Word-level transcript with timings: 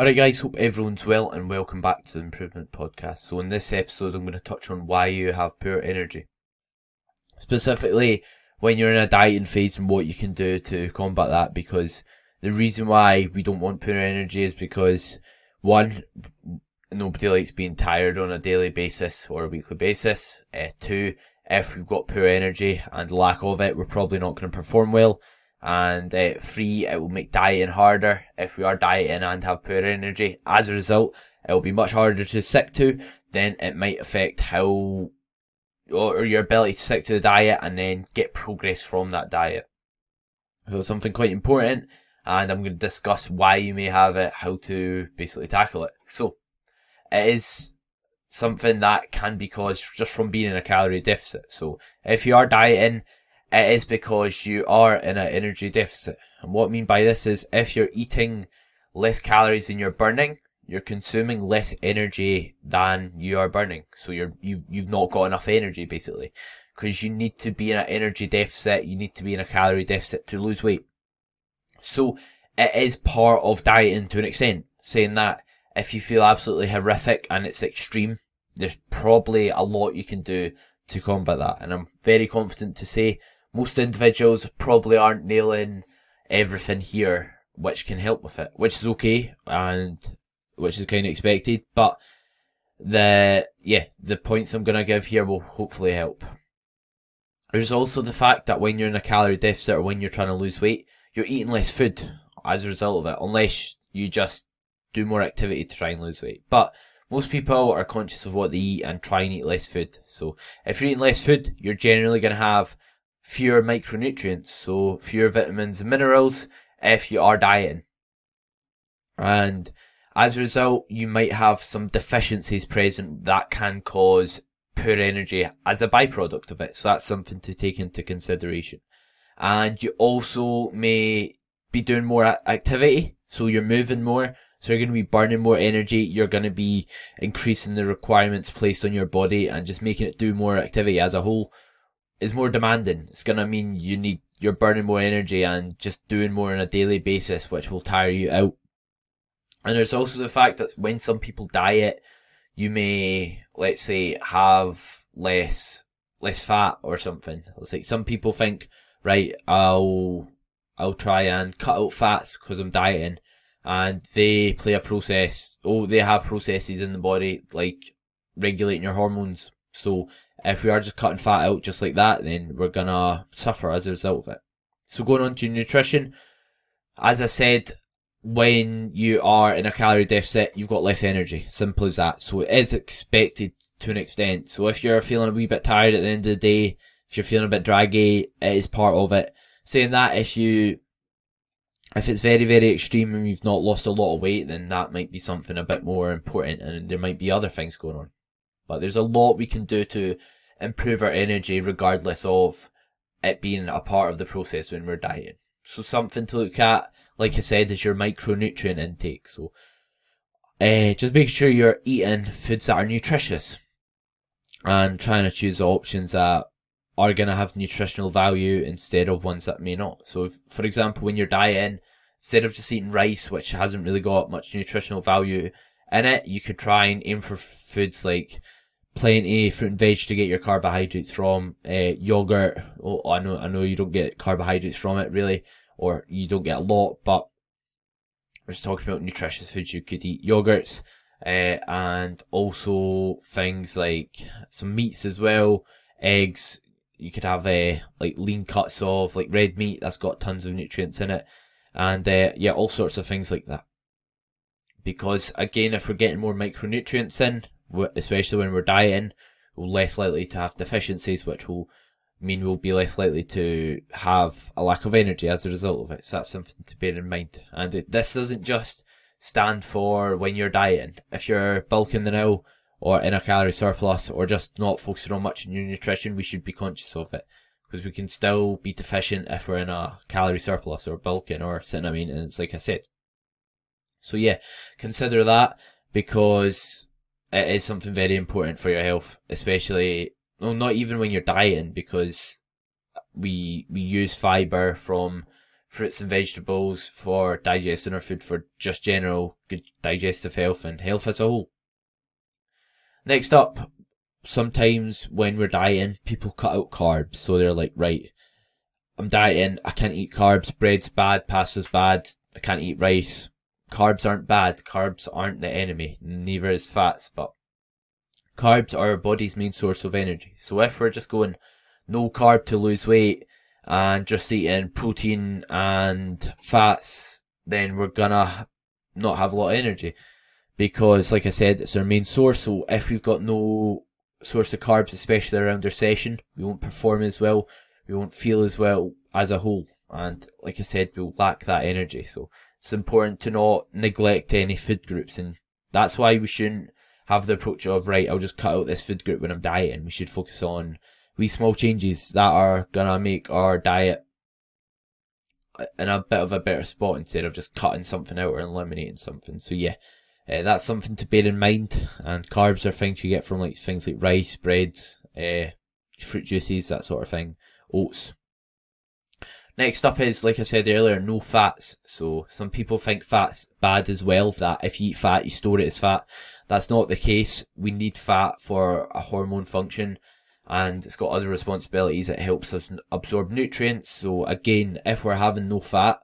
Alright 0.00 0.16
guys, 0.16 0.40
hope 0.40 0.56
everyone's 0.56 1.04
well 1.04 1.30
and 1.30 1.50
welcome 1.50 1.82
back 1.82 2.04
to 2.04 2.14
the 2.14 2.20
Improvement 2.20 2.72
Podcast. 2.72 3.18
So 3.18 3.38
in 3.38 3.50
this 3.50 3.70
episode 3.70 4.14
I'm 4.14 4.22
going 4.22 4.32
to 4.32 4.40
touch 4.40 4.70
on 4.70 4.86
why 4.86 5.08
you 5.08 5.34
have 5.34 5.60
poor 5.60 5.78
energy. 5.78 6.26
Specifically, 7.36 8.24
when 8.60 8.78
you're 8.78 8.94
in 8.94 9.02
a 9.02 9.06
dieting 9.06 9.44
phase 9.44 9.76
and 9.76 9.90
what 9.90 10.06
you 10.06 10.14
can 10.14 10.32
do 10.32 10.58
to 10.58 10.88
combat 10.92 11.28
that 11.28 11.52
because 11.52 12.02
the 12.40 12.50
reason 12.50 12.86
why 12.86 13.28
we 13.34 13.42
don't 13.42 13.60
want 13.60 13.82
poor 13.82 13.94
energy 13.94 14.42
is 14.42 14.54
because 14.54 15.20
one, 15.60 16.02
nobody 16.90 17.28
likes 17.28 17.50
being 17.50 17.76
tired 17.76 18.16
on 18.16 18.32
a 18.32 18.38
daily 18.38 18.70
basis 18.70 19.26
or 19.28 19.44
a 19.44 19.48
weekly 19.50 19.76
basis. 19.76 20.46
Uh, 20.54 20.68
two, 20.80 21.14
if 21.50 21.76
we've 21.76 21.84
got 21.84 22.08
poor 22.08 22.24
energy 22.24 22.80
and 22.90 23.10
lack 23.10 23.42
of 23.42 23.60
it, 23.60 23.76
we're 23.76 23.84
probably 23.84 24.18
not 24.18 24.34
going 24.34 24.50
to 24.50 24.56
perform 24.56 24.92
well 24.92 25.20
and 25.62 26.14
uh, 26.14 26.34
three, 26.40 26.86
it 26.86 26.98
will 26.98 27.08
make 27.08 27.32
dieting 27.32 27.68
harder 27.68 28.24
if 28.38 28.56
we 28.56 28.64
are 28.64 28.76
dieting 28.76 29.22
and 29.22 29.44
have 29.44 29.64
poor 29.64 29.76
energy. 29.76 30.38
As 30.46 30.68
a 30.68 30.74
result, 30.74 31.14
it 31.48 31.52
will 31.52 31.60
be 31.60 31.72
much 31.72 31.92
harder 31.92 32.24
to 32.24 32.42
stick 32.42 32.72
to. 32.74 32.98
Then 33.32 33.56
it 33.60 33.76
might 33.76 34.00
affect 34.00 34.40
how 34.40 35.10
or 35.92 36.24
your 36.24 36.42
ability 36.42 36.74
to 36.74 36.78
stick 36.80 37.04
to 37.04 37.14
the 37.14 37.20
diet 37.20 37.58
and 37.62 37.76
then 37.76 38.04
get 38.14 38.32
progress 38.32 38.82
from 38.82 39.10
that 39.10 39.30
diet. 39.30 39.68
So 40.68 40.82
something 40.82 41.12
quite 41.12 41.32
important, 41.32 41.88
and 42.24 42.50
I'm 42.50 42.62
going 42.62 42.72
to 42.72 42.78
discuss 42.78 43.28
why 43.28 43.56
you 43.56 43.74
may 43.74 43.86
have 43.86 44.16
it, 44.16 44.32
how 44.32 44.56
to 44.56 45.08
basically 45.16 45.48
tackle 45.48 45.84
it. 45.84 45.92
So 46.06 46.36
it 47.10 47.26
is 47.34 47.72
something 48.28 48.78
that 48.80 49.10
can 49.10 49.36
be 49.36 49.48
caused 49.48 49.84
just 49.96 50.12
from 50.12 50.30
being 50.30 50.50
in 50.50 50.56
a 50.56 50.62
calorie 50.62 51.00
deficit. 51.00 51.46
So 51.52 51.80
if 52.04 52.24
you 52.24 52.36
are 52.36 52.46
dieting, 52.46 53.02
it 53.52 53.72
is 53.72 53.84
because 53.84 54.46
you 54.46 54.64
are 54.66 54.96
in 54.96 55.16
an 55.18 55.28
energy 55.28 55.70
deficit. 55.70 56.16
And 56.42 56.52
what 56.52 56.66
I 56.66 56.68
mean 56.68 56.84
by 56.84 57.02
this 57.02 57.26
is 57.26 57.46
if 57.52 57.74
you're 57.74 57.90
eating 57.92 58.46
less 58.94 59.18
calories 59.18 59.66
than 59.66 59.78
you're 59.78 59.90
burning, 59.90 60.38
you're 60.66 60.80
consuming 60.80 61.42
less 61.42 61.74
energy 61.82 62.54
than 62.62 63.12
you 63.16 63.38
are 63.38 63.48
burning. 63.48 63.84
So 63.94 64.12
you're, 64.12 64.32
you, 64.40 64.62
you've 64.68 64.88
not 64.88 65.10
got 65.10 65.24
enough 65.24 65.48
energy 65.48 65.84
basically. 65.84 66.32
Because 66.76 67.02
you 67.02 67.10
need 67.10 67.38
to 67.40 67.50
be 67.50 67.72
in 67.72 67.78
an 67.78 67.86
energy 67.86 68.26
deficit, 68.26 68.84
you 68.84 68.96
need 68.96 69.14
to 69.16 69.24
be 69.24 69.34
in 69.34 69.40
a 69.40 69.44
calorie 69.44 69.84
deficit 69.84 70.26
to 70.28 70.40
lose 70.40 70.62
weight. 70.62 70.86
So 71.80 72.16
it 72.56 72.70
is 72.74 72.96
part 72.96 73.42
of 73.42 73.64
dieting 73.64 74.08
to 74.08 74.18
an 74.18 74.24
extent, 74.24 74.66
saying 74.80 75.14
that 75.14 75.42
if 75.76 75.92
you 75.92 76.00
feel 76.00 76.22
absolutely 76.22 76.68
horrific 76.68 77.26
and 77.30 77.46
it's 77.46 77.62
extreme, 77.62 78.18
there's 78.54 78.78
probably 78.90 79.50
a 79.50 79.60
lot 79.60 79.94
you 79.94 80.04
can 80.04 80.22
do 80.22 80.52
to 80.88 81.00
combat 81.00 81.38
that. 81.38 81.58
And 81.60 81.72
I'm 81.72 81.88
very 82.02 82.26
confident 82.26 82.76
to 82.76 82.86
say 82.86 83.18
most 83.52 83.78
individuals 83.78 84.48
probably 84.58 84.96
aren't 84.96 85.24
nailing 85.24 85.82
everything 86.28 86.80
here 86.80 87.34
which 87.54 87.86
can 87.86 87.98
help 87.98 88.22
with 88.22 88.38
it, 88.38 88.50
which 88.54 88.76
is 88.76 88.86
okay 88.86 89.34
and 89.46 89.98
which 90.56 90.78
is 90.78 90.86
kind 90.86 91.06
of 91.06 91.10
expected. 91.10 91.62
But 91.74 91.98
the 92.78 93.48
yeah, 93.60 93.84
the 94.02 94.16
points 94.16 94.54
I'm 94.54 94.64
gonna 94.64 94.84
give 94.84 95.06
here 95.06 95.24
will 95.24 95.40
hopefully 95.40 95.92
help. 95.92 96.24
There's 97.52 97.72
also 97.72 98.00
the 98.00 98.12
fact 98.12 98.46
that 98.46 98.60
when 98.60 98.78
you're 98.78 98.88
in 98.88 98.96
a 98.96 99.00
calorie 99.00 99.36
deficit 99.36 99.74
or 99.74 99.82
when 99.82 100.00
you're 100.00 100.10
trying 100.10 100.28
to 100.28 100.34
lose 100.34 100.60
weight, 100.60 100.86
you're 101.14 101.26
eating 101.26 101.48
less 101.52 101.70
food 101.70 102.00
as 102.44 102.64
a 102.64 102.68
result 102.68 103.04
of 103.04 103.12
it, 103.12 103.18
unless 103.20 103.76
you 103.92 104.08
just 104.08 104.46
do 104.92 105.04
more 105.04 105.22
activity 105.22 105.64
to 105.64 105.76
try 105.76 105.90
and 105.90 106.00
lose 106.00 106.22
weight. 106.22 106.42
But 106.48 106.74
most 107.10 107.30
people 107.30 107.72
are 107.72 107.84
conscious 107.84 108.24
of 108.24 108.34
what 108.34 108.52
they 108.52 108.58
eat 108.58 108.82
and 108.84 109.02
try 109.02 109.22
and 109.22 109.32
eat 109.32 109.44
less 109.44 109.66
food. 109.66 109.98
So 110.06 110.36
if 110.64 110.80
you're 110.80 110.90
eating 110.90 111.00
less 111.00 111.24
food, 111.24 111.54
you're 111.58 111.74
generally 111.74 112.20
going 112.20 112.30
to 112.30 112.36
have 112.36 112.76
fewer 113.30 113.62
micronutrients, 113.62 114.48
so 114.48 114.98
fewer 114.98 115.28
vitamins 115.28 115.80
and 115.80 115.88
minerals 115.88 116.48
if 116.82 117.12
you 117.12 117.22
are 117.22 117.38
dieting. 117.38 117.84
And 119.16 119.70
as 120.16 120.36
a 120.36 120.40
result, 120.40 120.86
you 120.88 121.06
might 121.06 121.32
have 121.32 121.62
some 121.62 121.86
deficiencies 121.86 122.64
present 122.64 123.24
that 123.26 123.48
can 123.48 123.82
cause 123.82 124.40
poor 124.74 124.98
energy 124.98 125.46
as 125.64 125.80
a 125.80 125.86
byproduct 125.86 126.50
of 126.50 126.60
it. 126.60 126.74
So 126.74 126.88
that's 126.88 127.04
something 127.04 127.38
to 127.42 127.54
take 127.54 127.78
into 127.78 128.02
consideration. 128.02 128.80
And 129.38 129.80
you 129.80 129.94
also 129.96 130.70
may 130.70 131.36
be 131.70 131.82
doing 131.82 132.04
more 132.04 132.24
activity. 132.24 133.16
So 133.28 133.46
you're 133.46 133.62
moving 133.62 134.02
more. 134.02 134.34
So 134.58 134.72
you're 134.72 134.80
going 134.80 134.88
to 134.88 134.92
be 134.92 135.02
burning 135.02 135.40
more 135.40 135.56
energy. 135.56 135.98
You're 135.98 136.26
going 136.26 136.42
to 136.42 136.50
be 136.50 136.88
increasing 137.18 137.76
the 137.76 137.86
requirements 137.86 138.50
placed 138.50 138.84
on 138.84 138.92
your 138.92 139.06
body 139.06 139.46
and 139.46 139.68
just 139.68 139.82
making 139.82 140.08
it 140.08 140.18
do 140.18 140.34
more 140.34 140.58
activity 140.58 140.98
as 140.98 141.14
a 141.14 141.22
whole 141.22 141.52
is 142.20 142.34
more 142.34 142.48
demanding. 142.48 143.08
It's 143.10 143.22
gonna 143.24 143.46
mean 143.46 143.76
you 143.76 143.96
need 143.96 144.20
you're 144.40 144.52
burning 144.52 144.86
more 144.86 145.00
energy 145.00 145.44
and 145.44 145.78
just 145.78 146.06
doing 146.08 146.32
more 146.32 146.52
on 146.52 146.60
a 146.60 146.66
daily 146.66 146.98
basis, 146.98 147.50
which 147.50 147.70
will 147.70 147.80
tire 147.80 148.10
you 148.10 148.30
out. 148.30 148.56
And 149.64 149.76
there's 149.76 149.92
also 149.92 150.18
the 150.22 150.28
fact 150.28 150.56
that 150.56 150.72
when 150.76 150.98
some 150.98 151.18
people 151.18 151.46
diet, 151.46 152.02
you 152.54 152.70
may, 152.70 153.44
let's 153.56 153.82
say, 153.82 154.16
have 154.22 155.04
less 155.14 155.84
less 156.20 156.40
fat 156.40 156.78
or 156.82 156.96
something. 156.96 157.42
It's 157.58 157.72
like 157.72 157.84
some 157.84 158.04
people 158.04 158.32
think, 158.32 158.68
right, 159.02 159.34
I'll 159.46 160.28
I'll 160.78 160.94
try 160.94 161.22
and 161.22 161.56
cut 161.56 161.76
out 161.76 161.92
fats 161.92 162.38
because 162.38 162.58
I'm 162.58 162.70
dieting, 162.70 163.18
and 163.64 164.02
they 164.14 164.54
play 164.54 164.72
a 164.72 164.80
process. 164.80 165.58
Oh, 165.64 165.86
they 165.86 165.98
have 165.98 166.24
processes 166.24 166.80
in 166.80 166.92
the 166.92 166.98
body 166.98 167.42
like 167.52 167.94
regulating 168.36 168.82
your 168.82 168.94
hormones. 168.94 169.52
So 169.72 170.08
if 170.44 170.62
we 170.62 170.70
are 170.70 170.80
just 170.80 170.96
cutting 170.96 171.18
fat 171.18 171.46
out 171.46 171.62
just 171.62 171.82
like 171.82 171.94
that, 171.94 172.24
then 172.24 172.52
we're 172.54 172.68
gonna 172.68 173.26
suffer 173.32 173.70
as 173.70 173.86
a 173.86 173.90
result 173.90 174.26
of 174.26 174.34
it. 174.34 174.40
So 174.84 175.04
going 175.04 175.22
on 175.22 175.34
to 175.36 175.48
nutrition, 175.48 176.14
as 176.98 177.22
I 177.22 177.26
said, 177.26 177.70
when 178.22 178.90
you 178.92 179.22
are 179.22 179.54
in 179.54 179.66
a 179.66 179.72
calorie 179.72 180.04
deficit, 180.04 180.52
you've 180.54 180.68
got 180.68 180.82
less 180.82 181.02
energy. 181.02 181.46
Simple 181.48 181.86
as 181.86 181.96
that. 181.96 182.20
So 182.20 182.40
it 182.40 182.50
is 182.50 182.74
expected 182.74 183.52
to 183.80 183.90
an 183.90 183.96
extent. 183.96 184.48
So 184.48 184.68
if 184.68 184.84
you're 184.84 185.00
feeling 185.00 185.30
a 185.30 185.32
wee 185.32 185.46
bit 185.46 185.64
tired 185.64 185.94
at 185.94 186.02
the 186.02 186.08
end 186.08 186.26
of 186.26 186.32
the 186.32 186.36
day, 186.36 186.76
if 187.08 187.16
you're 187.16 187.24
feeling 187.24 187.46
a 187.46 187.48
bit 187.48 187.64
draggy, 187.64 188.32
it 188.40 188.56
is 188.56 188.66
part 188.66 188.94
of 188.94 189.12
it. 189.12 189.34
Saying 189.64 189.92
that, 189.92 190.16
if 190.16 190.36
you, 190.36 190.80
if 191.96 192.08
it's 192.08 192.20
very, 192.20 192.44
very 192.44 192.70
extreme 192.70 193.14
and 193.14 193.28
you've 193.28 193.44
not 193.44 193.62
lost 193.62 193.86
a 193.86 193.90
lot 193.90 194.14
of 194.14 194.20
weight, 194.20 194.48
then 194.48 194.68
that 194.68 194.92
might 194.92 195.10
be 195.10 195.18
something 195.18 195.56
a 195.56 195.64
bit 195.64 195.82
more 195.82 196.12
important 196.12 196.60
and 196.60 196.88
there 196.88 196.98
might 196.98 197.18
be 197.18 197.30
other 197.30 197.48
things 197.48 197.76
going 197.76 197.96
on. 197.96 198.10
But 198.70 198.80
there's 198.80 198.94
a 198.94 199.02
lot 199.02 199.36
we 199.36 199.46
can 199.46 199.64
do 199.64 199.84
to 199.86 200.14
improve 200.60 201.02
our 201.02 201.10
energy 201.10 201.60
regardless 201.60 202.24
of 202.24 202.70
it 203.20 203.40
being 203.40 203.68
a 203.68 203.80
part 203.80 204.12
of 204.12 204.18
the 204.18 204.24
process 204.24 204.70
when 204.70 204.86
we're 204.86 204.94
dieting. 204.94 205.38
So 205.64 205.82
something 205.82 206.24
to 206.26 206.36
look 206.36 206.56
at, 206.60 206.92
like 207.18 207.34
I 207.34 207.40
said, 207.40 207.72
is 207.72 207.84
your 207.84 207.96
micronutrient 207.96 208.78
intake. 208.78 209.26
So 209.26 209.50
uh, 210.60 210.94
just 210.94 211.14
make 211.14 211.28
sure 211.30 211.48
you're 211.48 211.80
eating 211.84 212.24
foods 212.24 212.66
that 212.66 212.76
are 212.76 212.86
nutritious 212.86 213.58
and 214.64 215.00
trying 215.00 215.24
to 215.24 215.32
choose 215.32 215.60
options 215.60 216.12
that 216.12 216.44
are 216.96 217.12
going 217.12 217.28
to 217.28 217.34
have 217.34 217.56
nutritional 217.56 218.10
value 218.10 218.62
instead 218.62 219.08
of 219.08 219.24
ones 219.24 219.46
that 219.46 219.58
may 219.58 219.74
not. 219.74 220.02
So 220.06 220.22
if, 220.26 220.38
for 220.48 220.62
example, 220.62 221.04
when 221.06 221.16
you're 221.16 221.26
dieting, 221.26 221.80
instead 222.18 222.44
of 222.44 222.54
just 222.54 222.70
eating 222.70 222.92
rice, 222.92 223.32
which 223.32 223.50
hasn't 223.50 223.84
really 223.84 223.98
got 223.98 224.30
much 224.30 224.54
nutritional 224.54 225.02
value 225.02 225.50
in 225.90 226.04
it, 226.04 226.28
you 226.28 226.40
could 226.40 226.56
try 226.56 226.84
and 226.84 227.02
aim 227.04 227.20
for 227.20 227.34
foods 227.34 228.04
like 228.04 228.40
plenty 228.94 229.48
of 229.48 229.54
fruit 229.54 229.68
and 229.70 229.78
veg 229.78 229.98
to 229.98 230.14
get 230.14 230.28
your 230.28 230.38
carbohydrates 230.38 231.10
from. 231.10 231.56
Uh, 231.68 231.94
yogurt. 231.98 232.60
Oh, 232.82 233.02
I 233.10 233.20
know, 233.20 233.36
I 233.36 233.48
know 233.48 233.62
you 233.62 233.76
don't 233.76 233.92
get 233.92 234.18
carbohydrates 234.18 234.76
from 234.76 234.98
it 234.98 235.10
really, 235.10 235.44
or 235.78 236.04
you 236.08 236.28
don't 236.28 236.42
get 236.42 236.58
a 236.58 236.60
lot, 236.60 236.98
but 237.04 237.28
we're 238.46 238.54
just 238.54 238.64
talking 238.64 238.88
about 238.88 239.02
nutritious 239.02 239.52
foods 239.52 239.72
you 239.72 239.82
could 239.82 240.04
eat. 240.04 240.24
Yogurts, 240.24 240.82
uh, 241.24 241.58
and 241.68 242.22
also 242.30 243.18
things 243.24 243.76
like 243.76 244.16
some 244.48 244.74
meats 244.74 245.04
as 245.04 245.20
well, 245.20 245.64
eggs. 246.00 246.60
You 246.96 247.10
could 247.10 247.24
have 247.24 247.46
uh, 247.46 247.76
like 247.98 248.14
lean 248.18 248.44
cuts 248.44 248.82
of 248.82 249.16
like 249.16 249.28
red 249.30 249.56
meat 249.56 249.80
that's 249.80 249.96
got 249.96 250.20
tons 250.20 250.44
of 250.44 250.52
nutrients 250.52 251.00
in 251.00 251.10
it, 251.10 251.26
and 251.74 252.06
uh, 252.06 252.32
yeah, 252.36 252.52
all 252.52 252.68
sorts 252.68 252.98
of 252.98 253.06
things 253.06 253.30
like 253.30 253.46
that. 253.46 253.64
Because 254.82 255.32
again, 255.36 255.74
if 255.74 255.88
we're 255.88 255.94
getting 255.94 256.20
more 256.20 256.34
micronutrients 256.34 257.20
in, 257.20 257.44
especially 257.94 258.38
when 258.38 258.52
we're 258.52 258.62
dieting, 258.62 259.12
we're 259.56 259.66
less 259.66 259.98
likely 259.98 260.26
to 260.26 260.38
have 260.38 260.56
deficiencies, 260.56 261.26
which 261.26 261.48
will 261.48 261.68
mean 262.20 262.44
we'll 262.44 262.56
be 262.56 262.72
less 262.72 262.98
likely 262.98 263.22
to 263.24 263.80
have 263.92 264.52
a 264.56 264.62
lack 264.62 264.84
of 264.84 264.94
energy 264.94 265.28
as 265.28 265.46
a 265.46 265.50
result 265.50 265.84
of 265.84 265.98
it. 265.98 266.04
So 266.04 266.18
that's 266.18 266.30
something 266.30 266.54
to 266.66 266.76
bear 266.76 266.94
in 266.94 267.08
mind. 267.08 267.40
And 267.52 267.74
it, 267.74 267.90
this 267.90 268.14
doesn't 268.14 268.42
just 268.42 268.84
stand 269.18 269.64
for 269.64 270.16
when 270.16 270.34
you're 270.34 270.50
dieting. 270.50 270.96
If 271.10 271.28
you're 271.28 271.62
bulking 271.62 272.04
the 272.04 272.10
now 272.10 272.42
or 272.80 273.00
in 273.02 273.14
a 273.14 273.20
calorie 273.20 273.52
surplus 273.52 274.10
or 274.10 274.26
just 274.26 274.58
not 274.58 274.80
focusing 274.80 275.12
on 275.12 275.22
much 275.22 275.46
in 275.46 275.52
your 275.52 275.64
nutrition, 275.64 276.16
we 276.16 276.22
should 276.22 276.44
be 276.44 276.52
conscious 276.52 276.94
of 276.96 277.12
it. 277.14 277.24
Because 277.64 277.84
we 277.84 277.92
can 277.92 278.08
still 278.08 278.56
be 278.56 278.72
deficient 278.72 279.28
if 279.30 279.46
we're 279.46 279.58
in 279.58 279.70
a 279.70 280.00
calorie 280.08 280.40
surplus 280.40 280.88
or 280.88 280.96
bulking 280.96 281.40
or 281.40 281.60
sitting 281.60 281.86
at 281.86 281.92
maintenance, 281.92 282.38
like 282.38 282.52
I 282.52 282.58
said. 282.58 282.80
So 284.00 284.16
yeah, 284.16 284.38
consider 284.76 285.22
that 285.24 285.56
because 285.92 286.86
it 287.32 287.48
is 287.48 287.64
something 287.64 287.94
very 287.94 288.16
important 288.16 288.58
for 288.58 288.70
your 288.70 288.82
health, 288.82 289.18
especially 289.28 290.12
well, 290.38 290.54
not 290.54 290.72
even 290.72 290.98
when 290.98 291.10
you're 291.10 291.20
dieting, 291.20 291.72
because 291.72 292.38
we 293.14 293.66
we 293.68 293.80
use 293.80 294.14
fiber 294.14 294.74
from 294.74 295.24
fruits 295.68 296.00
and 296.00 296.10
vegetables 296.10 296.88
for 296.88 297.36
digesting 297.36 297.94
our 297.94 298.00
food 298.00 298.24
for 298.24 298.46
just 298.58 298.82
general 298.82 299.36
good 299.48 299.62
digestive 299.82 300.34
health 300.34 300.64
and 300.64 300.80
health 300.80 301.06
as 301.06 301.20
a 301.20 301.24
whole. 301.24 301.50
Next 303.04 303.32
up, 303.32 303.70
sometimes 304.24 305.04
when 305.04 305.38
we're 305.38 305.48
dieting, 305.48 305.98
people 306.04 306.32
cut 306.32 306.54
out 306.54 306.70
carbs. 306.70 307.16
So 307.16 307.38
they're 307.38 307.52
like, 307.52 307.72
right, 307.76 308.10
I'm 308.98 309.08
dieting, 309.08 309.58
I 309.64 309.70
can't 309.70 309.94
eat 309.94 310.12
carbs, 310.12 310.56
bread's 310.56 310.88
bad, 310.88 311.26
pasta's 311.26 311.68
bad, 311.68 312.08
I 312.34 312.40
can't 312.40 312.62
eat 312.62 312.80
rice. 312.80 313.30
Carbs 313.70 314.08
aren't 314.08 314.26
bad, 314.26 314.58
carbs 314.64 315.08
aren't 315.12 315.40
the 315.40 315.48
enemy, 315.48 315.98
neither 316.00 316.50
is 316.50 316.66
fats, 316.66 317.10
but 317.14 317.32
carbs 318.36 318.76
are 318.76 318.90
our 318.90 318.96
body's 318.96 319.36
main 319.36 319.52
source 319.52 319.84
of 319.84 319.94
energy. 319.94 320.34
So 320.36 320.60
if 320.60 320.80
we're 320.80 320.90
just 320.90 321.08
going 321.08 321.36
no 321.86 322.10
carb 322.10 322.46
to 322.46 322.56
lose 322.56 322.86
weight 322.86 323.26
and 323.64 324.06
just 324.06 324.32
eating 324.32 324.70
protein 324.70 325.44
and 325.48 326.34
fats, 326.42 327.20
then 327.46 327.76
we're 327.76 327.88
gonna 327.88 328.48
not 328.94 329.18
have 329.18 329.32
a 329.32 329.36
lot 329.36 329.50
of 329.50 329.58
energy. 329.58 329.94
Because 330.56 331.12
like 331.12 331.26
I 331.26 331.30
said, 331.30 331.60
it's 331.60 331.76
our 331.76 331.84
main 331.84 332.04
source. 332.04 332.40
So 332.40 332.64
if 332.68 332.90
we've 332.90 333.02
got 333.02 333.22
no 333.22 333.84
source 334.22 334.52
of 334.52 334.60
carbs, 334.60 334.92
especially 334.92 335.38
around 335.38 335.64
our 335.64 335.70
session, 335.70 336.20
we 336.36 336.44
won't 336.44 336.60
perform 336.60 337.02
as 337.02 337.20
well. 337.20 337.48
We 337.86 337.94
won't 337.94 338.12
feel 338.12 338.42
as 338.42 338.58
well 338.58 338.92
as 339.14 339.30
a 339.30 339.38
whole. 339.38 339.66
And 339.88 340.26
like 340.42 340.60
I 340.60 340.62
said, 340.62 340.90
we'll 340.96 341.14
lack 341.16 341.44
that 341.44 341.64
energy. 341.64 342.04
So 342.04 342.30
it's 342.60 342.74
important 342.74 343.20
to 343.20 343.30
not 343.30 343.68
neglect 343.72 344.34
any 344.34 344.54
food 344.54 344.86
groups. 344.86 345.18
And 345.18 345.36
that's 345.72 345.96
why 345.96 346.18
we 346.18 346.26
shouldn't 346.26 346.68
have 347.06 347.24
the 347.24 347.32
approach 347.32 347.66
of, 347.66 347.88
right, 347.88 348.06
I'll 348.06 348.18
just 348.18 348.36
cut 348.36 348.54
out 348.54 348.66
this 348.66 348.82
food 348.82 349.02
group 349.02 349.22
when 349.22 349.30
I'm 349.30 349.40
dieting. 349.40 349.86
We 349.86 349.90
should 349.90 350.10
focus 350.10 350.42
on 350.42 350.78
wee 351.16 351.26
small 351.26 351.54
changes 351.54 352.10
that 352.10 352.30
are 352.30 352.68
gonna 352.72 352.98
make 352.98 353.30
our 353.30 353.56
diet 353.56 354.04
in 355.78 355.88
a 355.88 356.04
bit 356.08 356.20
of 356.20 356.32
a 356.32 356.40
better 356.40 356.64
spot 356.64 356.98
instead 356.98 357.24
of 357.24 357.32
just 357.32 357.54
cutting 357.54 357.82
something 357.82 358.18
out 358.18 358.34
or 358.34 358.40
eliminating 358.40 358.98
something. 358.98 359.38
So 359.38 359.54
yeah, 359.54 359.76
uh, 360.28 360.42
that's 360.42 360.62
something 360.62 360.96
to 360.96 361.06
bear 361.06 361.24
in 361.24 361.38
mind. 361.38 361.88
And 362.00 362.28
carbs 362.28 362.66
are 362.66 362.72
things 362.72 363.02
you 363.02 363.08
get 363.08 363.24
from 363.24 363.40
like 363.40 363.56
things 363.56 363.86
like 363.86 364.02
rice, 364.02 364.36
breads, 364.36 365.00
uh, 365.16 365.52
fruit 365.98 366.26
juices, 366.26 366.68
that 366.68 366.84
sort 366.84 367.04
of 367.04 367.08
thing, 367.08 367.36
oats. 367.72 368.12
Next 369.60 369.84
up 369.84 370.00
is, 370.00 370.24
like 370.24 370.38
I 370.38 370.44
said 370.44 370.68
earlier, 370.68 370.98
no 370.98 371.20
fats. 371.20 371.76
So 371.84 372.26
some 372.30 372.48
people 372.48 372.78
think 372.78 373.04
fat's 373.04 373.50
bad 373.60 373.90
as 373.90 374.02
well, 374.02 374.32
that 374.32 374.64
if 374.64 374.80
you 374.80 374.88
eat 374.88 374.96
fat, 374.96 375.26
you 375.26 375.30
store 375.30 375.60
it 375.60 375.66
as 375.66 375.76
fat. 375.76 376.08
That's 376.48 376.70
not 376.70 376.88
the 376.88 376.96
case. 376.96 377.44
We 377.56 377.70
need 377.70 377.98
fat 377.98 378.40
for 378.40 378.88
a 378.92 379.00
hormone 379.00 379.44
function 379.44 379.98
and 380.46 380.86
it's 380.86 380.96
got 380.96 381.10
other 381.10 381.28
responsibilities. 381.28 382.08
It 382.08 382.20
helps 382.20 382.54
us 382.54 382.72
absorb 382.90 383.30
nutrients. 383.30 383.90
So 383.90 384.24
again, 384.24 384.78
if 384.86 385.04
we're 385.04 385.16
having 385.16 385.48
no 385.48 385.60
fat, 385.60 385.98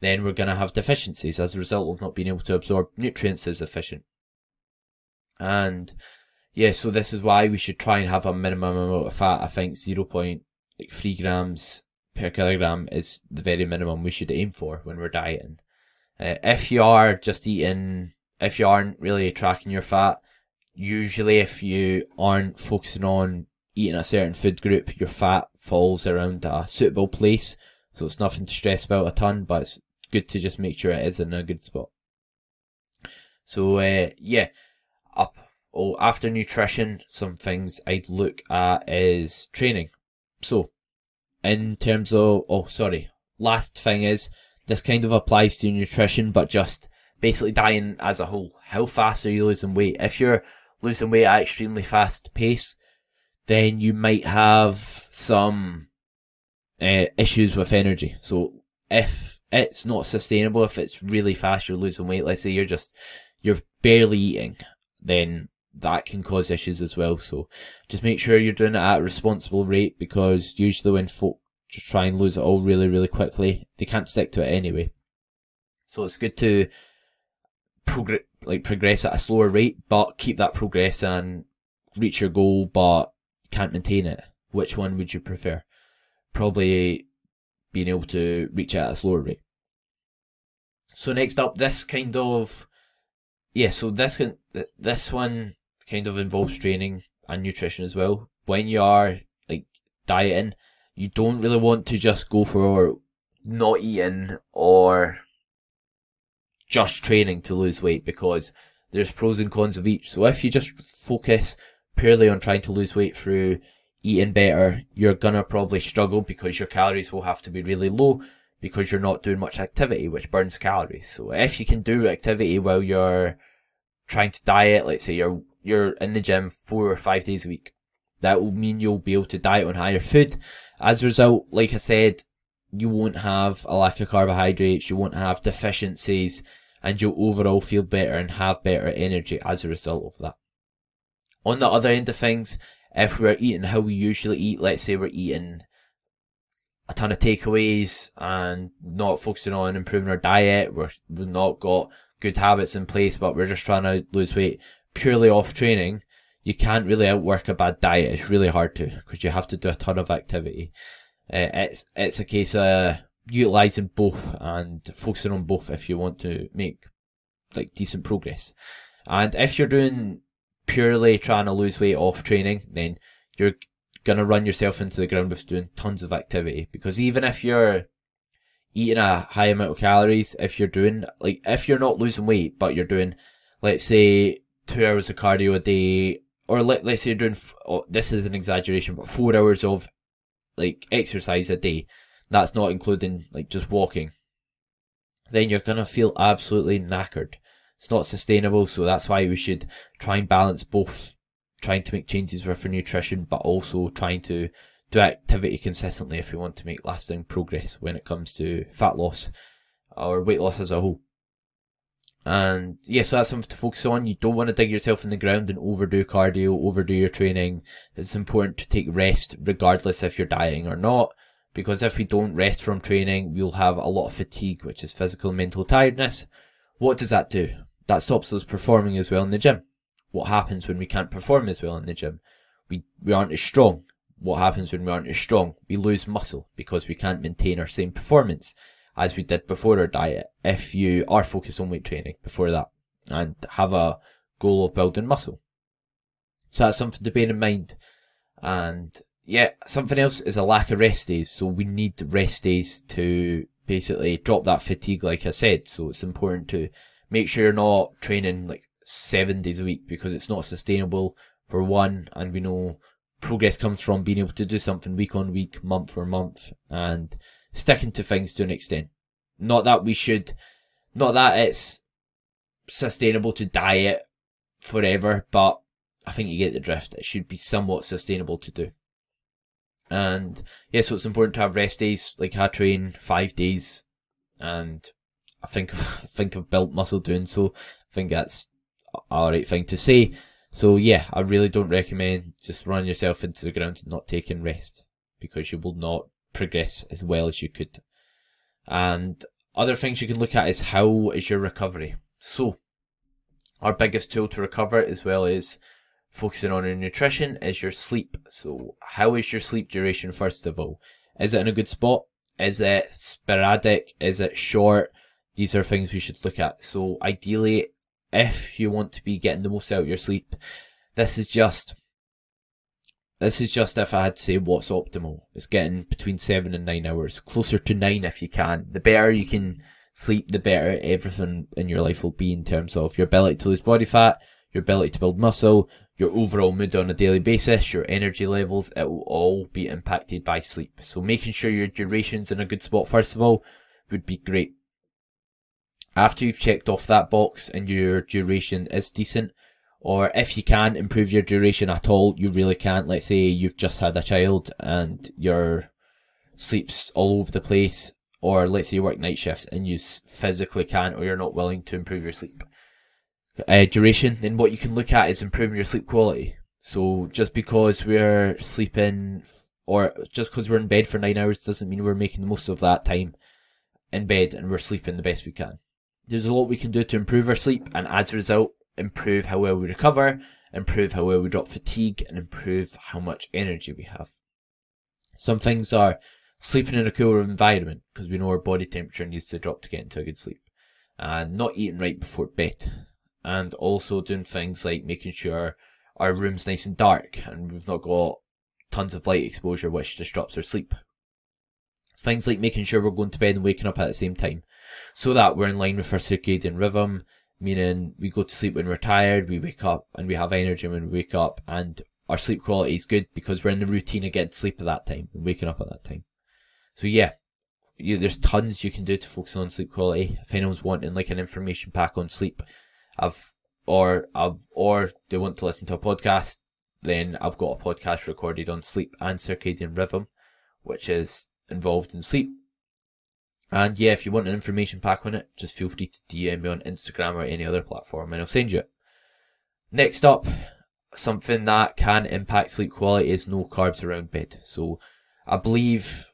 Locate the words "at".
38.50-38.88, 51.24-51.42, 68.78-69.00, 79.04-79.14, 88.78-88.92, 300.34-300.48, 316.38-316.62, 351.68-351.88, 364.92-365.10, 403.78-403.86, 414.60-414.66, 415.60-415.68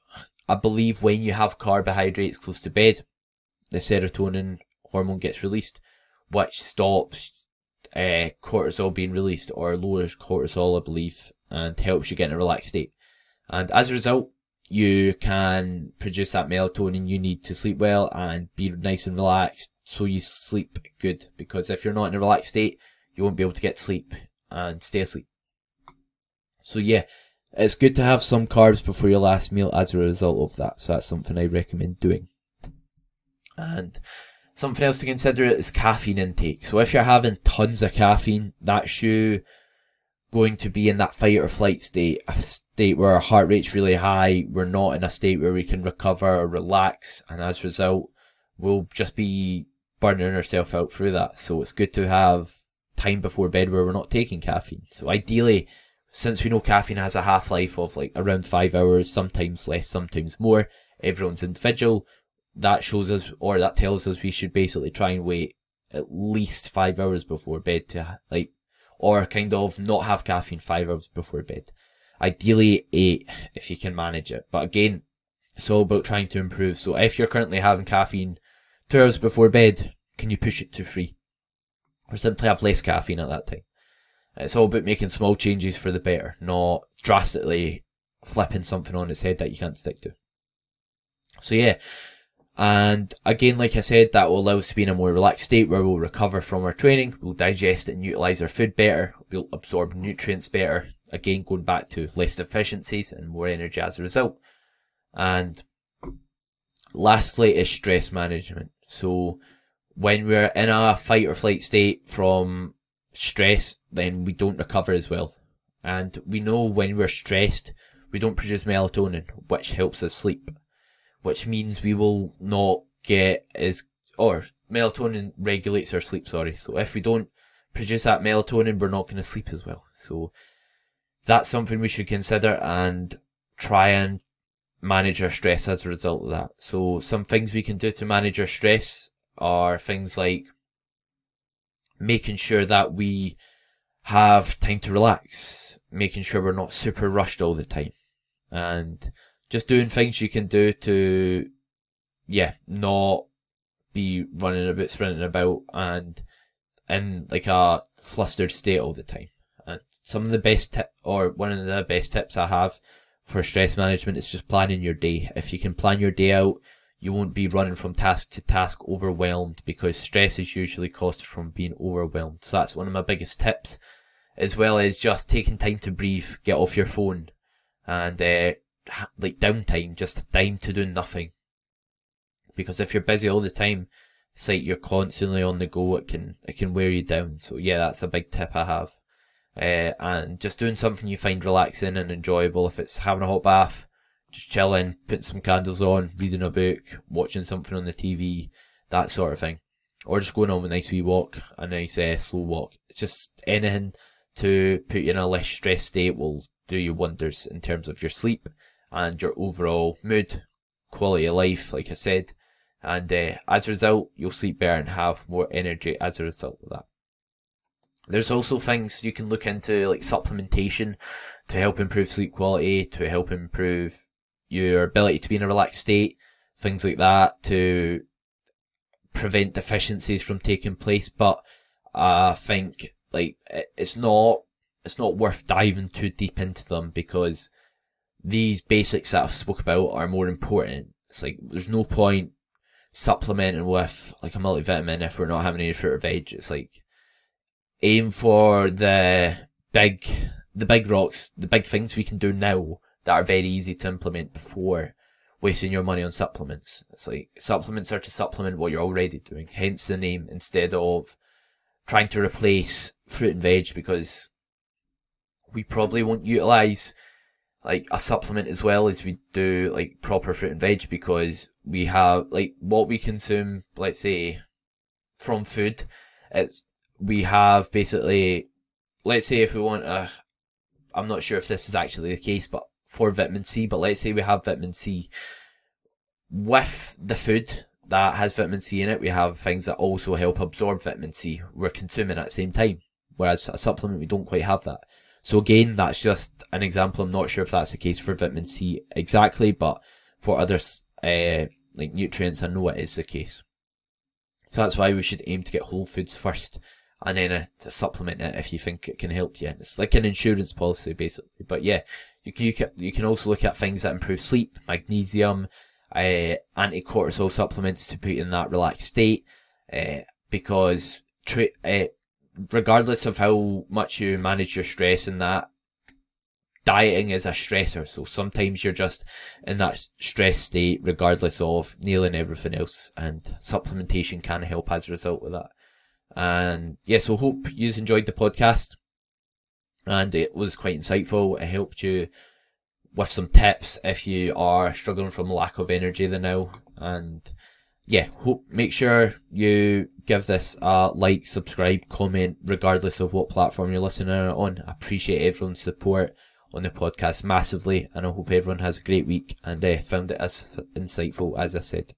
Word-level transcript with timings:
I 0.48 0.56
believe 0.56 1.00
when 1.00 1.22
you 1.22 1.32
have 1.32 1.58
carbohydrates 1.58 2.38
close 2.38 2.60
to 2.62 2.70
bed, 2.70 3.04
the 3.70 3.78
serotonin 3.78 4.58
hormone 4.86 5.18
gets 5.18 5.44
released, 5.44 5.80
which 6.32 6.60
stops 6.60 7.44
uh, 7.94 8.30
cortisol 8.42 8.92
being 8.92 9.12
released 9.12 9.52
or 9.54 9.76
lowers 9.76 10.16
cortisol, 10.16 10.80
I 10.80 10.84
believe, 10.84 11.30
and 11.50 11.78
helps 11.78 12.10
you 12.10 12.16
get 12.16 12.30
in 12.30 12.34
a 12.34 12.36
relaxed 12.36 12.70
state. 12.70 12.92
And 13.48 13.70
as 13.70 13.90
a 13.90 13.94
result, 13.94 14.30
you 14.70 15.14
can 15.14 15.92
produce 15.98 16.32
that 16.32 16.48
melatonin 16.48 17.08
you 17.08 17.18
need 17.18 17.42
to 17.44 17.54
sleep 17.54 17.78
well 17.78 18.10
and 18.14 18.54
be 18.54 18.68
nice 18.68 19.06
and 19.06 19.16
relaxed 19.16 19.72
so 19.84 20.04
you 20.04 20.20
sleep 20.20 20.78
good. 21.00 21.26
Because 21.36 21.70
if 21.70 21.84
you're 21.84 21.94
not 21.94 22.06
in 22.06 22.14
a 22.14 22.18
relaxed 22.18 22.50
state, 22.50 22.78
you 23.14 23.24
won't 23.24 23.36
be 23.36 23.42
able 23.42 23.52
to 23.52 23.60
get 23.60 23.78
sleep 23.78 24.14
and 24.50 24.82
stay 24.82 25.00
asleep. 25.00 25.26
So 26.62 26.78
yeah, 26.78 27.04
it's 27.52 27.74
good 27.74 27.96
to 27.96 28.02
have 28.02 28.22
some 28.22 28.46
carbs 28.46 28.84
before 28.84 29.08
your 29.08 29.20
last 29.20 29.50
meal 29.50 29.70
as 29.72 29.94
a 29.94 29.98
result 29.98 30.50
of 30.50 30.56
that. 30.56 30.80
So 30.80 30.92
that's 30.92 31.06
something 31.06 31.38
I 31.38 31.46
recommend 31.46 31.98
doing. 31.98 32.28
And 33.56 33.98
something 34.54 34.84
else 34.84 34.98
to 34.98 35.06
consider 35.06 35.44
is 35.44 35.70
caffeine 35.70 36.18
intake. 36.18 36.64
So 36.64 36.78
if 36.78 36.92
you're 36.92 37.02
having 37.02 37.38
tons 37.44 37.82
of 37.82 37.94
caffeine, 37.94 38.52
that's 38.60 39.02
you 39.02 39.42
going 40.30 40.56
to 40.58 40.68
be 40.68 40.88
in 40.88 40.98
that 40.98 41.14
fight 41.14 41.38
or 41.38 41.48
flight 41.48 41.82
state, 41.82 42.22
a 42.28 42.42
state 42.42 42.96
where 42.96 43.12
our 43.12 43.20
heart 43.20 43.48
rate's 43.48 43.74
really 43.74 43.94
high, 43.94 44.46
we're 44.48 44.64
not 44.64 44.94
in 44.94 45.04
a 45.04 45.10
state 45.10 45.40
where 45.40 45.52
we 45.52 45.64
can 45.64 45.82
recover 45.82 46.40
or 46.40 46.46
relax, 46.46 47.22
and 47.28 47.42
as 47.42 47.60
a 47.60 47.64
result, 47.64 48.10
we'll 48.58 48.86
just 48.92 49.16
be 49.16 49.66
burning 50.00 50.34
ourselves 50.34 50.74
out 50.74 50.92
through 50.92 51.12
that. 51.12 51.38
So 51.38 51.62
it's 51.62 51.72
good 51.72 51.92
to 51.94 52.08
have 52.08 52.52
time 52.96 53.20
before 53.20 53.48
bed 53.48 53.70
where 53.70 53.84
we're 53.84 53.92
not 53.92 54.10
taking 54.10 54.40
caffeine. 54.40 54.82
So 54.90 55.08
ideally, 55.08 55.68
since 56.10 56.42
we 56.42 56.50
know 56.50 56.60
caffeine 56.60 56.96
has 56.96 57.14
a 57.14 57.22
half 57.22 57.50
life 57.50 57.78
of 57.78 57.96
like 57.96 58.12
around 58.16 58.46
five 58.46 58.74
hours, 58.74 59.12
sometimes 59.12 59.68
less, 59.68 59.88
sometimes 59.88 60.40
more, 60.40 60.68
everyone's 61.02 61.42
individual. 61.42 62.06
That 62.56 62.82
shows 62.82 63.10
us, 63.10 63.32
or 63.38 63.58
that 63.60 63.76
tells 63.76 64.06
us 64.06 64.22
we 64.22 64.30
should 64.32 64.52
basically 64.52 64.90
try 64.90 65.10
and 65.10 65.24
wait 65.24 65.54
at 65.92 66.06
least 66.10 66.70
five 66.70 66.98
hours 66.98 67.24
before 67.24 67.60
bed 67.60 67.88
to 67.90 68.18
like, 68.30 68.50
or 68.98 69.24
kind 69.26 69.54
of 69.54 69.78
not 69.78 70.04
have 70.04 70.24
caffeine 70.24 70.58
five 70.58 70.88
hours 70.88 71.08
before 71.08 71.42
bed. 71.42 71.70
Ideally 72.20 72.86
eight 72.92 73.28
if 73.54 73.70
you 73.70 73.76
can 73.76 73.94
manage 73.94 74.32
it. 74.32 74.46
But 74.50 74.64
again, 74.64 75.02
it's 75.54 75.70
all 75.70 75.82
about 75.82 76.04
trying 76.04 76.28
to 76.28 76.38
improve. 76.38 76.78
So 76.78 76.96
if 76.96 77.18
you're 77.18 77.28
currently 77.28 77.60
having 77.60 77.84
caffeine 77.84 78.38
two 78.88 79.00
hours 79.00 79.18
before 79.18 79.48
bed, 79.48 79.94
can 80.16 80.30
you 80.30 80.36
push 80.36 80.60
it 80.60 80.72
to 80.72 80.84
three? 80.84 81.16
Or 82.10 82.16
simply 82.16 82.48
have 82.48 82.62
less 82.62 82.82
caffeine 82.82 83.20
at 83.20 83.28
that 83.28 83.46
time? 83.46 83.62
It's 84.36 84.56
all 84.56 84.66
about 84.66 84.84
making 84.84 85.10
small 85.10 85.34
changes 85.34 85.76
for 85.76 85.90
the 85.90 86.00
better, 86.00 86.36
not 86.40 86.82
drastically 87.02 87.84
flipping 88.24 88.62
something 88.62 88.94
on 88.94 89.10
its 89.10 89.22
head 89.22 89.38
that 89.38 89.50
you 89.50 89.56
can't 89.56 89.76
stick 89.76 90.00
to. 90.02 90.14
So 91.40 91.54
yeah, 91.54 91.78
and 92.58 93.14
again, 93.24 93.56
like 93.56 93.76
I 93.76 93.80
said, 93.80 94.10
that 94.12 94.28
will 94.28 94.40
allow 94.40 94.58
us 94.58 94.68
to 94.68 94.74
be 94.74 94.82
in 94.82 94.88
a 94.88 94.94
more 94.94 95.12
relaxed 95.12 95.44
state 95.44 95.68
where 95.68 95.84
we'll 95.84 96.00
recover 96.00 96.40
from 96.40 96.64
our 96.64 96.72
training, 96.72 97.16
we'll 97.22 97.34
digest 97.34 97.88
and 97.88 98.04
utilize 98.04 98.42
our 98.42 98.48
food 98.48 98.74
better, 98.74 99.14
we'll 99.30 99.48
absorb 99.52 99.94
nutrients 99.94 100.48
better. 100.48 100.88
Again, 101.12 101.44
going 101.44 101.62
back 101.62 101.88
to 101.90 102.08
less 102.16 102.34
deficiencies 102.34 103.12
and 103.12 103.28
more 103.28 103.46
energy 103.46 103.80
as 103.80 103.98
a 103.98 104.02
result. 104.02 104.38
And 105.14 105.62
lastly 106.92 107.54
is 107.54 107.70
stress 107.70 108.10
management. 108.10 108.72
So 108.88 109.38
when 109.94 110.26
we're 110.26 110.52
in 110.54 110.68
a 110.68 110.96
fight 110.96 111.26
or 111.26 111.34
flight 111.36 111.62
state 111.62 112.02
from 112.06 112.74
stress, 113.12 113.76
then 113.92 114.24
we 114.24 114.32
don't 114.32 114.58
recover 114.58 114.92
as 114.92 115.08
well. 115.08 115.34
And 115.84 116.20
we 116.26 116.40
know 116.40 116.64
when 116.64 116.96
we're 116.96 117.08
stressed, 117.08 117.72
we 118.10 118.18
don't 118.18 118.36
produce 118.36 118.64
melatonin, 118.64 119.28
which 119.48 119.72
helps 119.72 120.02
us 120.02 120.12
sleep, 120.12 120.50
which 121.22 121.46
means 121.46 121.82
we 121.82 121.94
will 121.94 122.34
not 122.40 122.82
get 123.02 123.46
as, 123.54 123.84
or 124.16 124.44
melatonin 124.70 125.32
regulates 125.38 125.94
our 125.94 126.00
sleep, 126.00 126.28
sorry. 126.28 126.54
So 126.54 126.78
if 126.78 126.94
we 126.94 127.00
don't 127.00 127.28
produce 127.74 128.04
that 128.04 128.22
melatonin, 128.22 128.78
we're 128.78 128.88
not 128.88 129.06
going 129.06 129.16
to 129.16 129.22
sleep 129.22 129.50
as 129.52 129.64
well. 129.64 129.84
So 129.98 130.32
that's 131.26 131.48
something 131.48 131.80
we 131.80 131.88
should 131.88 132.06
consider 132.06 132.54
and 132.62 133.18
try 133.56 133.88
and 133.88 134.20
manage 134.80 135.22
our 135.22 135.30
stress 135.30 135.68
as 135.68 135.84
a 135.84 135.88
result 135.88 136.24
of 136.24 136.30
that. 136.30 136.50
So 136.58 137.00
some 137.00 137.24
things 137.24 137.52
we 137.52 137.62
can 137.62 137.76
do 137.76 137.90
to 137.92 138.06
manage 138.06 138.38
our 138.40 138.46
stress 138.46 139.10
are 139.36 139.78
things 139.78 140.16
like 140.16 140.46
making 141.98 142.36
sure 142.36 142.64
that 142.64 142.92
we 142.92 143.36
have 144.02 144.58
time 144.60 144.78
to 144.80 144.92
relax, 144.92 145.78
making 145.90 146.22
sure 146.22 146.42
we're 146.42 146.52
not 146.52 146.72
super 146.72 147.08
rushed 147.10 147.42
all 147.42 147.54
the 147.54 147.64
time, 147.64 147.92
and 148.50 149.12
just 149.50 149.68
doing 149.68 149.88
things 149.88 150.20
you 150.20 150.28
can 150.28 150.46
do 150.46 150.72
to, 150.72 151.48
yeah, 152.26 152.54
not 152.66 153.26
be 153.92 154.24
running 154.34 154.68
about, 154.68 154.90
sprinting 154.90 155.22
about, 155.22 155.62
and 155.72 156.22
in 156.88 157.26
like 157.30 157.46
a 157.46 157.82
flustered 158.00 158.50
state 158.50 158.78
all 158.78 158.92
the 158.92 159.02
time. 159.02 159.28
And 159.66 159.80
some 160.02 160.24
of 160.24 160.30
the 160.30 160.38
best 160.38 160.74
tip, 160.74 160.90
or 161.02 161.30
one 161.30 161.52
of 161.52 161.64
the 161.64 161.84
best 161.88 162.12
tips 162.12 162.36
I 162.36 162.46
have 162.46 162.78
for 163.24 163.42
stress 163.42 163.76
management 163.76 164.18
is 164.18 164.30
just 164.30 164.48
planning 164.48 164.82
your 164.82 164.94
day. 164.94 165.30
If 165.36 165.52
you 165.52 165.58
can 165.58 165.74
plan 165.74 166.00
your 166.00 166.10
day 166.10 166.32
out, 166.32 166.56
you 167.00 167.12
won't 167.12 167.34
be 167.34 167.46
running 167.46 167.74
from 167.74 167.94
task 167.94 168.30
to 168.30 168.40
task 168.40 168.82
overwhelmed 168.88 169.62
because 169.64 169.96
stress 169.96 170.38
is 170.38 170.56
usually 170.56 170.88
caused 170.88 171.24
from 171.24 171.50
being 171.50 171.74
overwhelmed. 171.80 172.42
So 172.42 172.56
that's 172.56 172.74
one 172.74 172.86
of 172.86 172.92
my 172.92 173.02
biggest 173.02 173.40
tips, 173.40 173.78
as 174.36 174.56
well 174.56 174.78
as 174.78 174.98
just 174.98 175.28
taking 175.28 175.58
time 175.58 175.78
to 175.80 175.90
breathe, 175.90 176.28
get 176.44 176.56
off 176.56 176.76
your 176.76 176.86
phone, 176.86 177.28
and 177.86 178.20
uh, 178.20 178.54
like 179.18 179.38
downtime, 179.38 179.94
just 179.96 180.30
time 180.32 180.58
to 180.58 180.72
do 180.72 180.86
nothing. 180.86 181.32
Because 182.54 182.80
if 182.80 182.92
you're 182.92 183.02
busy 183.02 183.28
all 183.28 183.40
the 183.40 183.50
time, 183.50 183.88
it's 184.34 184.48
like 184.48 184.64
you're 184.64 184.76
constantly 184.76 185.42
on 185.42 185.58
the 185.58 185.66
go. 185.66 185.96
It 185.96 186.08
can 186.08 186.36
it 186.44 186.58
can 186.58 186.74
wear 186.74 186.90
you 186.90 187.02
down. 187.02 187.38
So 187.40 187.56
yeah, 187.56 187.78
that's 187.78 188.02
a 188.02 188.08
big 188.08 188.30
tip 188.30 188.54
I 188.54 188.64
have. 188.64 188.90
Uh, 189.56 189.92
and 189.98 190.40
just 190.40 190.58
doing 190.58 190.76
something 190.76 191.08
you 191.08 191.16
find 191.16 191.44
relaxing 191.44 191.96
and 191.96 192.10
enjoyable. 192.10 192.66
If 192.66 192.78
it's 192.78 192.98
having 192.98 193.24
a 193.24 193.26
hot 193.26 193.42
bath, 193.42 193.86
just 194.30 194.50
chilling, 194.50 194.96
putting 195.06 195.22
some 195.22 195.40
candles 195.40 195.82
on, 195.82 196.12
reading 196.16 196.42
a 196.42 196.50
book, 196.50 196.80
watching 197.08 197.42
something 197.44 197.76
on 197.76 197.84
the 197.84 197.92
TV, 197.92 198.50
that 198.90 199.10
sort 199.10 199.32
of 199.32 199.40
thing. 199.40 199.58
Or 200.06 200.20
just 200.20 200.34
going 200.34 200.50
on 200.50 200.64
a 200.64 200.68
nice 200.68 200.92
wee 200.92 201.02
walk, 201.02 201.40
a 201.58 201.66
nice 201.66 201.98
uh, 201.98 202.16
slow 202.16 202.42
walk. 202.42 202.74
Just 202.94 203.42
anything 203.46 203.92
to 204.36 204.80
put 204.88 205.00
you 205.00 205.10
in 205.10 205.16
a 205.16 205.26
less 205.26 205.48
stressed 205.48 205.86
state 205.86 206.16
will 206.16 206.44
do 206.68 206.76
you 206.76 206.94
wonders 206.94 207.46
in 207.46 207.60
terms 207.60 207.88
of 207.88 208.00
your 208.02 208.10
sleep 208.10 208.48
and 208.90 209.20
your 209.20 209.34
overall 209.36 209.98
mood, 210.02 210.42
quality 210.90 211.26
of 211.26 211.34
life, 211.34 211.72
like 211.72 211.90
I 211.90 211.94
said. 211.94 212.32
And 212.82 213.12
uh, 213.12 213.32
as 213.48 213.66
a 213.66 213.72
result, 213.72 214.10
you'll 214.16 214.30
sleep 214.30 214.60
better 214.60 214.80
and 214.80 214.88
have 214.88 215.28
more 215.28 215.48
energy 215.50 215.98
as 216.00 216.20
a 216.20 216.24
result 216.24 216.58
of 216.62 216.70
that. 216.70 216.84
There's 218.08 218.30
also 218.30 218.58
things 218.58 219.04
you 219.04 219.12
can 219.12 219.28
look 219.28 219.46
into 219.46 219.88
like 219.88 220.00
supplementation 220.00 220.96
to 221.48 221.58
help 221.58 221.78
improve 221.78 222.08
sleep 222.08 222.32
quality, 222.32 222.86
to 222.86 223.08
help 223.08 223.30
improve 223.30 224.06
your 224.48 224.84
ability 224.84 225.18
to 225.18 225.28
be 225.28 225.36
in 225.36 225.42
a 225.42 225.46
relaxed 225.46 225.80
state, 225.80 226.16
things 226.58 226.84
like 226.84 226.98
that 226.98 227.42
to 227.44 228.02
prevent 229.12 229.54
deficiencies 229.54 230.22
from 230.22 230.38
taking 230.38 230.76
place. 230.76 231.08
But 231.10 231.42
I 231.94 232.34
think 232.34 232.94
like 233.12 233.36
it's 233.76 233.96
not 233.96 234.42
it's 234.84 234.98
not 234.98 235.18
worth 235.18 235.46
diving 235.46 235.90
too 235.90 236.08
deep 236.08 236.40
into 236.40 236.64
them 236.64 236.90
because 236.90 237.50
these 238.22 238.62
basics 238.62 239.12
that 239.12 239.24
I've 239.24 239.32
spoke 239.32 239.60
about 239.60 239.90
are 239.90 240.08
more 240.08 240.28
important. 240.28 240.88
It's 241.08 241.22
like 241.22 241.38
there's 241.40 241.68
no 241.68 241.84
point 241.84 242.32
supplementing 242.92 243.64
with 243.64 244.12
like 244.22 244.34
a 244.34 244.38
multivitamin 244.38 245.02
if 245.02 245.18
we're 245.18 245.26
not 245.26 245.44
having 245.44 245.60
any 245.60 245.72
fruit 245.72 245.92
or 245.92 245.98
veg. 245.98 246.32
It's 246.32 246.50
like 246.50 246.70
aim 247.82 248.10
for 248.10 248.70
the 248.70 249.36
big 249.72 250.04
the 250.54 250.66
big 250.66 250.90
rocks, 250.90 251.30
the 251.36 251.46
big 251.46 251.66
things 251.66 251.96
we 251.96 252.04
can 252.04 252.18
do 252.18 252.32
now 252.32 252.80
that 253.04 253.12
are 253.12 253.24
very 253.24 253.46
easy 253.46 253.74
to 253.76 253.88
implement 253.88 254.32
before 254.32 254.94
wasting 255.40 255.70
your 255.70 255.84
money 255.84 256.02
on 256.02 256.10
supplements. 256.10 256.84
It's 256.92 257.06
like 257.06 257.30
supplements 257.38 257.92
are 257.92 258.00
to 258.00 258.10
supplement 258.10 258.58
what 258.58 258.72
you're 258.72 258.82
already 258.82 259.20
doing, 259.20 259.48
hence 259.52 259.86
the 259.86 259.96
name, 259.96 260.28
instead 260.30 260.74
of 260.74 261.16
trying 261.86 262.08
to 262.08 262.20
replace 262.20 262.92
fruit 263.08 263.34
and 263.34 263.42
veg 263.42 263.72
because 263.74 264.28
we 265.54 265.62
probably 265.62 266.02
won't 266.02 266.26
utilize 266.26 266.92
like 267.64 267.86
a 267.90 267.98
supplement 267.98 268.48
as 268.48 268.62
well 268.62 268.88
as 268.88 269.04
we 269.04 269.18
do 269.32 269.70
like 269.74 269.98
proper 270.00 270.32
fruit 270.32 270.52
and 270.52 270.60
veg 270.60 270.88
because 270.88 271.48
we 271.64 271.84
have 271.86 272.26
like 272.30 272.54
what 272.60 272.88
we 272.88 272.98
consume, 272.98 273.64
let's 273.76 274.00
say 274.00 274.40
from 275.18 275.44
food, 275.44 275.84
it's 276.30 276.62
we 277.00 277.22
have 277.22 277.70
basically 277.72 278.48
let's 279.04 279.26
say 279.26 279.42
if 279.42 279.54
we 279.54 279.60
want 279.60 279.84
a 279.84 280.10
I'm 280.94 281.08
not 281.08 281.22
sure 281.22 281.38
if 281.38 281.48
this 281.48 281.68
is 281.68 281.74
actually 281.74 282.14
the 282.14 282.20
case, 282.20 282.46
but 282.46 282.64
for 282.84 283.10
vitamin 283.10 283.44
C, 283.44 283.66
but 283.66 283.78
let's 283.78 284.00
say 284.00 284.12
we 284.12 284.22
have 284.22 284.44
vitamin 284.44 284.72
C 284.72 285.10
with 286.30 286.96
the 286.98 287.14
food 287.14 287.66
that 287.88 288.14
has 288.14 288.36
vitamin 288.36 288.60
C 288.60 288.82
in 288.82 288.88
it, 288.88 289.00
we 289.00 289.08
have 289.08 289.38
things 289.38 289.64
that 289.64 289.76
also 289.76 290.14
help 290.14 290.40
absorb 290.40 290.82
vitamin 290.82 291.12
C 291.12 291.42
we're 291.54 291.70
consuming 291.70 292.18
at 292.18 292.26
the 292.26 292.30
same 292.30 292.52
time. 292.52 292.80
Whereas 293.16 293.48
a 293.48 293.58
supplement, 293.58 293.98
we 293.98 294.06
don't 294.06 294.26
quite 294.26 294.42
have 294.42 294.62
that. 294.64 294.80
So 295.28 295.36
again, 295.36 295.76
that's 295.76 296.00
just 296.00 296.42
an 296.54 296.62
example. 296.62 297.04
I'm 297.04 297.10
not 297.10 297.28
sure 297.28 297.42
if 297.42 297.50
that's 297.50 297.72
the 297.72 297.76
case 297.76 297.98
for 297.98 298.14
vitamin 298.14 298.46
C 298.46 298.80
exactly, 298.92 299.52
but 299.52 299.78
for 300.18 300.38
other 300.38 300.58
uh, 301.02 301.52
like 301.74 301.92
nutrients, 301.92 302.42
I 302.42 302.46
know 302.46 302.70
it 302.70 302.78
is 302.78 302.94
the 302.94 303.04
case. 303.04 303.42
So 304.48 304.62
that's 304.62 304.78
why 304.78 304.94
we 304.94 305.02
should 305.02 305.22
aim 305.26 305.42
to 305.42 305.52
get 305.52 305.60
whole 305.60 305.84
foods 305.84 306.14
first 306.14 306.60
and 307.04 307.18
then 307.18 307.30
uh, 307.30 307.44
to 307.60 307.70
supplement 307.70 308.22
it 308.22 308.36
if 308.36 308.54
you 308.54 308.58
think 308.58 308.88
it 308.88 308.96
can 308.96 309.10
help 309.10 309.38
you. 309.42 309.48
It's 309.48 309.78
like 309.78 309.94
an 309.94 310.06
insurance 310.06 310.54
policy 310.54 310.94
basically. 310.94 311.44
But 311.46 311.62
yeah, 311.62 311.82
you 312.24 312.32
can, 312.54 312.70
you 312.78 312.90
can, 312.90 313.04
also 313.04 313.28
look 313.28 313.44
at 313.44 313.54
things 313.54 313.82
that 313.82 313.92
improve 313.92 314.22
sleep, 314.22 314.58
magnesium, 314.66 315.48
uh, 315.94 316.36
anti-cortisol 316.56 317.30
supplements 317.30 317.86
to 317.88 317.98
put 317.98 318.12
in 318.12 318.30
that 318.30 318.50
relaxed 318.50 318.86
state, 318.86 319.26
uh, 319.70 319.98
because 320.30 321.02
tra- 321.26 321.48
uh, 321.64 321.88
regardless 322.52 323.06
of 323.06 323.18
how 323.18 323.64
much 323.68 324.00
you 324.00 324.18
manage 324.18 324.56
your 324.56 324.64
stress 324.64 325.08
and 325.08 325.20
that, 325.20 325.50
dieting 326.64 327.10
is 327.10 327.26
a 327.26 327.30
stressor. 327.30 327.88
So 327.88 328.04
sometimes 328.04 328.62
you're 328.62 328.72
just 328.72 329.04
in 329.46 329.58
that 329.58 329.86
stress 329.98 330.38
state 330.38 330.80
regardless 330.82 331.40
of 331.40 331.76
nailing 331.80 332.14
everything 332.14 332.54
else 332.54 332.92
and 332.96 333.22
supplementation 333.40 334.22
can 334.22 334.42
help 334.42 334.70
as 334.70 334.88
a 334.88 334.92
result 334.92 335.22
of 335.24 335.32
that. 335.32 335.48
And 336.14 336.76
yeah, 336.84 336.98
so 336.98 337.16
hope 337.16 337.46
you 337.54 337.72
enjoyed 337.76 338.06
the 338.06 338.12
podcast. 338.12 338.76
And 339.86 340.14
it 340.14 340.34
was 340.34 340.56
quite 340.56 340.78
insightful. 340.78 341.40
It 341.40 341.46
helped 341.46 341.82
you 341.82 342.08
with 342.94 343.08
some 343.08 343.28
tips 343.28 343.78
if 343.82 344.06
you 344.06 344.34
are 344.36 344.74
struggling 344.74 345.10
from 345.10 345.30
lack 345.30 345.58
of 345.58 345.70
energy 345.70 346.06
the 346.06 346.18
now. 346.18 346.50
And 346.76 347.22
yeah, 347.88 348.08
hope 348.16 348.44
make 348.50 348.70
sure 348.70 349.14
you 349.30 349.88
give 350.04 350.26
this 350.26 350.56
a 350.60 350.88
like, 350.94 351.24
subscribe, 351.26 351.88
comment, 351.88 352.36
regardless 352.44 353.00
of 353.00 353.14
what 353.14 353.30
platform 353.30 353.72
you're 353.72 353.80
listening 353.80 354.14
on. 354.14 354.62
I 354.66 354.72
appreciate 354.72 355.26
everyone's 355.26 355.62
support 355.62 356.14
on 356.52 356.64
the 356.64 356.70
podcast 356.70 357.24
massively, 357.24 357.88
and 357.94 358.06
I 358.06 358.10
hope 358.10 358.30
everyone 358.30 358.58
has 358.58 358.76
a 358.76 358.82
great 358.82 359.06
week 359.06 359.38
and 359.42 359.64
uh, 359.64 359.78
found 359.78 360.10
it 360.10 360.20
as 360.20 360.60
insightful 360.76 361.38
as 361.38 361.56
I 361.56 361.60
said. 361.60 361.94